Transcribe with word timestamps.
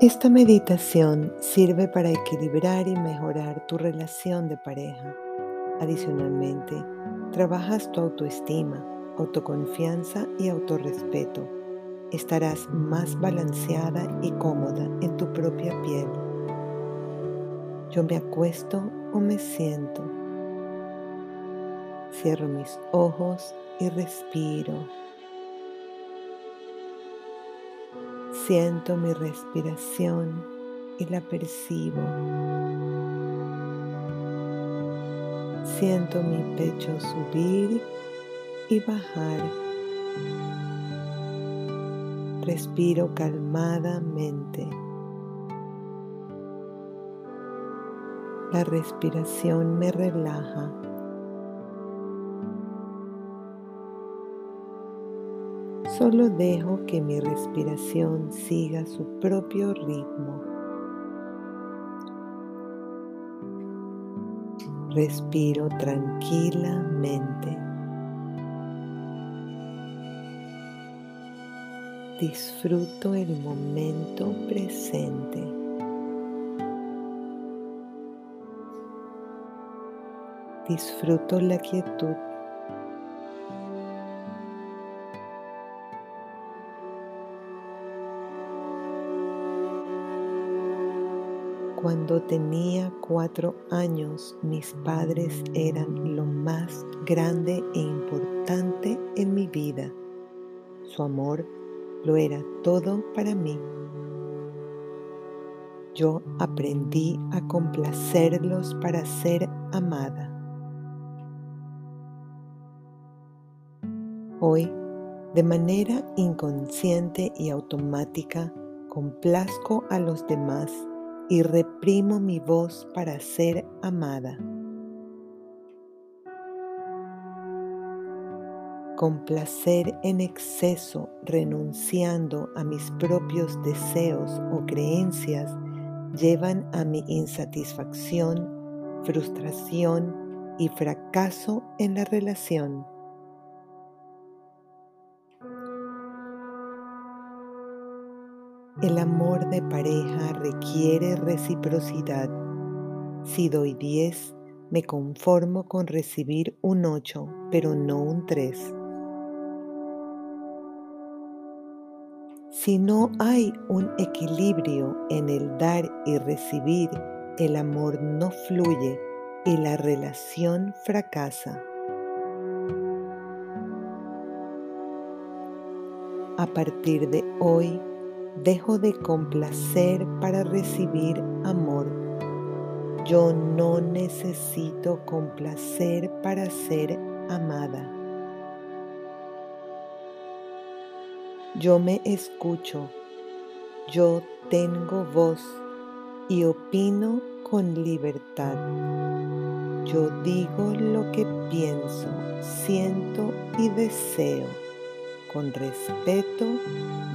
Esta 0.00 0.30
meditación 0.30 1.30
sirve 1.40 1.86
para 1.86 2.08
equilibrar 2.08 2.88
y 2.88 2.96
mejorar 2.96 3.66
tu 3.66 3.76
relación 3.76 4.48
de 4.48 4.56
pareja. 4.56 5.14
Adicionalmente, 5.78 6.74
trabajas 7.32 7.92
tu 7.92 8.00
autoestima, 8.00 8.82
autoconfianza 9.18 10.26
y 10.38 10.48
autorrespeto. 10.48 11.46
Estarás 12.12 12.66
más 12.70 13.14
balanceada 13.20 14.08
y 14.22 14.30
cómoda 14.32 14.88
en 15.02 15.18
tu 15.18 15.30
propia 15.34 15.78
piel. 15.82 16.08
Yo 17.90 18.02
me 18.02 18.16
acuesto 18.16 18.82
o 19.12 19.20
me 19.20 19.38
siento. 19.38 20.02
Cierro 22.10 22.48
mis 22.48 22.80
ojos 22.92 23.54
y 23.78 23.90
respiro. 23.90 24.88
Siento 28.46 28.96
mi 28.96 29.12
respiración 29.12 30.42
y 30.98 31.04
la 31.04 31.20
percibo. 31.20 32.02
Siento 35.78 36.22
mi 36.22 36.56
pecho 36.56 36.90
subir 37.00 37.82
y 38.70 38.80
bajar. 38.80 39.40
Respiro 42.42 43.14
calmadamente. 43.14 44.68
La 48.52 48.64
respiración 48.64 49.78
me 49.78 49.92
relaja. 49.92 50.72
Solo 56.00 56.30
dejo 56.30 56.80
que 56.86 56.98
mi 56.98 57.20
respiración 57.20 58.32
siga 58.32 58.86
su 58.86 59.04
propio 59.20 59.74
ritmo. 59.74 60.42
Respiro 64.94 65.68
tranquilamente. 65.78 67.54
Disfruto 72.18 73.14
el 73.14 73.38
momento 73.42 74.32
presente. 74.48 75.44
Disfruto 80.66 81.38
la 81.42 81.58
quietud 81.58 82.16
Cuando 91.90 92.22
tenía 92.22 92.92
cuatro 93.00 93.56
años, 93.72 94.38
mis 94.42 94.74
padres 94.84 95.42
eran 95.54 96.14
lo 96.14 96.24
más 96.24 96.86
grande 97.04 97.64
e 97.74 97.80
importante 97.80 98.96
en 99.16 99.34
mi 99.34 99.48
vida. 99.48 99.92
Su 100.84 101.02
amor 101.02 101.44
lo 102.04 102.14
era 102.14 102.40
todo 102.62 103.02
para 103.12 103.34
mí. 103.34 103.58
Yo 105.96 106.22
aprendí 106.38 107.18
a 107.32 107.44
complacerlos 107.48 108.72
para 108.76 109.04
ser 109.04 109.50
amada. 109.72 110.30
Hoy, 114.38 114.72
de 115.34 115.42
manera 115.42 116.06
inconsciente 116.16 117.32
y 117.36 117.50
automática, 117.50 118.54
complazco 118.88 119.82
a 119.90 119.98
los 119.98 120.24
demás 120.28 120.70
y 121.30 121.42
reprimo 121.42 122.18
mi 122.18 122.40
voz 122.40 122.88
para 122.92 123.20
ser 123.20 123.64
amada. 123.82 124.36
Complacer 128.96 129.96
en 130.02 130.20
exceso 130.20 131.08
renunciando 131.22 132.50
a 132.56 132.64
mis 132.64 132.90
propios 132.98 133.62
deseos 133.62 134.42
o 134.52 134.66
creencias 134.66 135.56
llevan 136.14 136.68
a 136.74 136.84
mi 136.84 137.04
insatisfacción, 137.06 138.50
frustración 139.04 140.54
y 140.58 140.68
fracaso 140.68 141.62
en 141.78 141.94
la 141.94 142.04
relación. 142.04 142.84
El 148.82 148.98
amor 148.98 149.48
de 149.50 149.62
pareja 149.62 150.19
requiere 150.50 151.16
reciprocidad. 151.16 152.28
Si 153.24 153.48
doy 153.48 153.74
10, 153.74 154.36
me 154.70 154.82
conformo 154.82 155.68
con 155.68 155.86
recibir 155.86 156.56
un 156.60 156.84
8, 156.84 157.28
pero 157.50 157.74
no 157.74 158.02
un 158.02 158.26
3. 158.26 158.74
Si 162.50 162.78
no 162.78 163.10
hay 163.18 163.52
un 163.68 163.90
equilibrio 163.98 164.96
en 165.08 165.28
el 165.28 165.56
dar 165.58 165.90
y 166.04 166.18
recibir, 166.18 166.90
el 167.38 167.56
amor 167.56 168.02
no 168.02 168.30
fluye 168.48 168.98
y 169.44 169.56
la 169.56 169.76
relación 169.76 170.74
fracasa. 170.84 171.62
A 176.38 176.46
partir 176.46 177.08
de 177.10 177.22
hoy, 177.38 177.80
Dejo 178.36 178.78
de 178.78 178.94
complacer 178.94 180.06
para 180.20 180.44
recibir 180.44 181.18
amor. 181.44 181.86
Yo 183.04 183.34
no 183.34 183.80
necesito 183.80 185.00
complacer 185.04 186.10
para 186.22 186.48
ser 186.48 186.98
amada. 187.28 187.86
Yo 191.56 191.78
me 191.78 192.00
escucho. 192.04 192.88
Yo 193.90 194.22
tengo 194.48 195.04
voz 195.12 195.44
y 196.28 196.44
opino 196.44 197.20
con 197.42 197.82
libertad. 197.82 198.54
Yo 199.84 200.08
digo 200.22 200.72
lo 200.78 201.10
que 201.10 201.26
pienso, 201.50 202.08
siento 202.40 203.34
y 203.58 203.68
deseo 203.70 204.69
con 205.32 205.52
respeto 205.52 206.44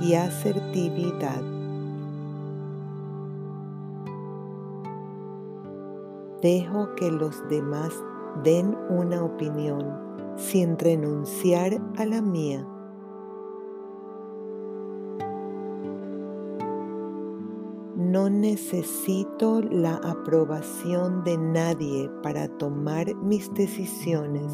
y 0.01 0.13
asertividad. 0.13 1.41
Dejo 6.41 6.93
que 6.95 7.11
los 7.11 7.47
demás 7.49 7.91
den 8.43 8.75
una 8.89 9.23
opinión 9.23 10.05
sin 10.37 10.77
renunciar 10.77 11.81
a 11.97 12.05
la 12.05 12.21
mía. 12.21 12.65
No 17.95 18.29
necesito 18.29 19.61
la 19.61 19.95
aprobación 19.95 21.23
de 21.23 21.37
nadie 21.37 22.09
para 22.21 22.47
tomar 22.47 23.15
mis 23.15 23.51
decisiones. 23.53 24.51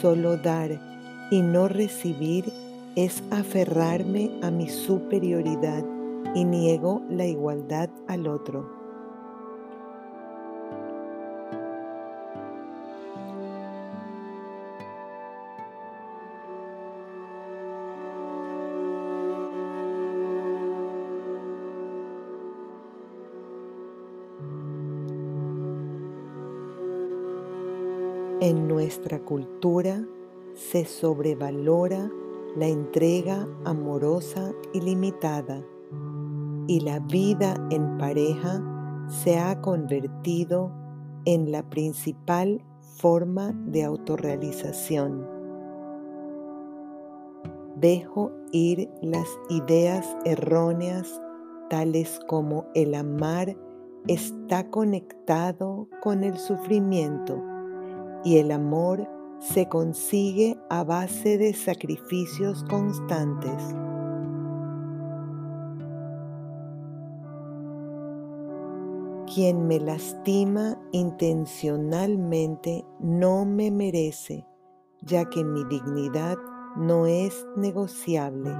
Solo 0.00 0.36
dar 0.36 0.78
y 1.30 1.40
no 1.40 1.68
recibir 1.68 2.44
es 2.96 3.22
aferrarme 3.30 4.30
a 4.42 4.50
mi 4.50 4.68
superioridad 4.68 5.84
y 6.34 6.44
niego 6.44 7.02
la 7.08 7.24
igualdad 7.24 7.88
al 8.06 8.26
otro. 8.26 8.85
En 28.46 28.68
nuestra 28.68 29.18
cultura 29.18 30.06
se 30.54 30.84
sobrevalora 30.84 32.08
la 32.54 32.68
entrega 32.68 33.44
amorosa 33.64 34.52
y 34.72 34.82
limitada 34.82 35.64
y 36.68 36.78
la 36.78 37.00
vida 37.00 37.56
en 37.72 37.98
pareja 37.98 38.62
se 39.08 39.40
ha 39.40 39.60
convertido 39.60 40.70
en 41.24 41.50
la 41.50 41.68
principal 41.68 42.62
forma 42.98 43.50
de 43.66 43.82
autorrealización. 43.82 45.26
Dejo 47.74 48.30
ir 48.52 48.88
las 49.02 49.26
ideas 49.50 50.16
erróneas 50.24 51.20
tales 51.68 52.20
como 52.28 52.66
el 52.76 52.94
amar 52.94 53.56
está 54.06 54.70
conectado 54.70 55.88
con 56.00 56.22
el 56.22 56.38
sufrimiento 56.38 57.55
y 58.26 58.38
el 58.38 58.50
amor 58.50 59.08
se 59.38 59.68
consigue 59.68 60.58
a 60.68 60.82
base 60.82 61.38
de 61.38 61.54
sacrificios 61.54 62.64
constantes. 62.64 63.62
Quien 69.32 69.68
me 69.68 69.78
lastima 69.78 70.76
intencionalmente 70.90 72.84
no 72.98 73.44
me 73.44 73.70
merece, 73.70 74.44
ya 75.02 75.26
que 75.26 75.44
mi 75.44 75.62
dignidad 75.66 76.36
no 76.76 77.06
es 77.06 77.46
negociable. 77.54 78.50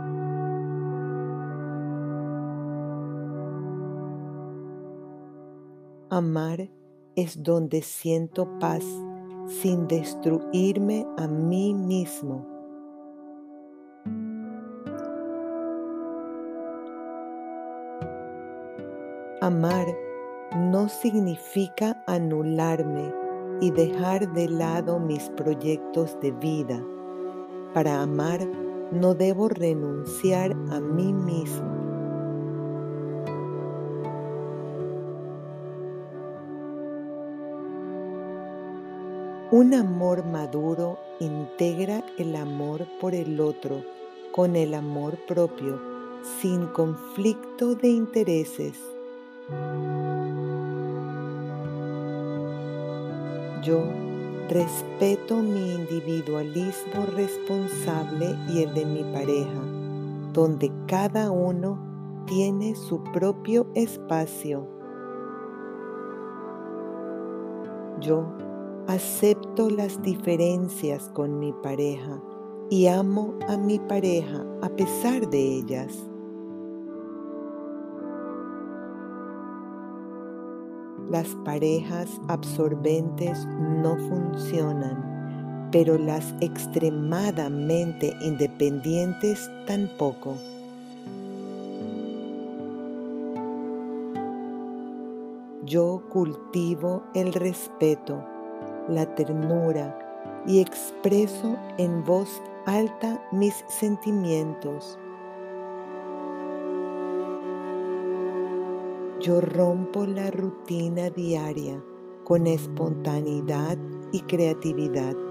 Amar 6.09 6.71
es 7.17 7.43
donde 7.43 7.83
siento 7.83 8.49
paz 8.61 8.85
sin 9.47 9.87
destruirme 9.87 11.07
a 11.17 11.27
mí 11.27 11.75
mismo. 11.75 12.47
Amar 19.41 19.87
no 20.57 20.89
significa 20.89 22.03
anularme 22.07 23.13
y 23.61 23.71
dejar 23.71 24.33
de 24.33 24.49
lado 24.49 24.99
mis 24.99 25.29
proyectos 25.31 26.19
de 26.21 26.33
vida. 26.33 26.83
Para 27.75 28.03
amar 28.03 28.41
no 28.91 29.15
debo 29.15 29.49
renunciar 29.49 30.53
a 30.71 30.81
mí 30.81 31.13
mismo. 31.13 31.76
Un 39.53 39.75
amor 39.75 40.25
maduro 40.25 40.99
integra 41.21 42.03
el 42.19 42.35
amor 42.35 42.85
por 43.01 43.15
el 43.15 43.41
otro 43.41 43.81
con 44.33 44.57
el 44.57 44.75
amor 44.75 45.17
propio, 45.29 45.81
sin 46.41 46.67
conflicto 46.67 47.77
de 47.77 47.87
intereses. 47.87 48.77
Yo 53.63 53.85
respeto 54.51 55.37
mi 55.37 55.75
individualismo 55.75 57.07
responsable 57.15 58.37
y 58.49 58.65
el 58.65 58.75
de 58.75 58.85
mi 58.85 59.05
pareja, 59.13 59.63
donde 60.33 60.73
cada 60.89 61.31
uno 61.31 61.79
tiene 62.27 62.75
su 62.75 63.01
propio 63.13 63.69
espacio. 63.77 64.67
Yo 68.01 68.27
Acepto 68.89 69.69
las 69.69 70.01
diferencias 70.01 71.11
con 71.13 71.41
mi 71.41 71.53
pareja 71.53 72.23
y 72.71 72.87
amo 72.87 73.35
a 73.49 73.57
mi 73.57 73.81
pareja 73.81 74.47
a 74.63 74.69
pesar 74.69 75.29
de 75.29 75.57
ellas. 75.57 75.93
Las 81.11 81.27
parejas 81.45 82.09
absorbentes 82.29 83.45
no 83.83 83.97
funcionan, 84.09 85.69
pero 85.73 85.99
las 85.99 86.33
extremadamente 86.41 88.17
independientes 88.21 89.51
tampoco. 89.67 90.37
Yo 95.65 96.05
cultivo 96.09 97.03
el 97.15 97.33
respeto 97.33 98.36
la 98.89 99.07
ternura 99.15 99.99
y 100.47 100.61
expreso 100.61 101.57
en 101.79 102.05
voz 102.05 102.43
alta 102.67 103.21
mis 103.33 103.65
sentimientos. 103.69 104.99
Yo 109.21 109.41
rompo 109.41 110.05
la 110.07 110.31
rutina 110.31 111.11
diaria 111.11 111.83
con 112.25 112.47
espontaneidad 112.47 113.79
y 114.13 114.21
creatividad. 114.21 115.26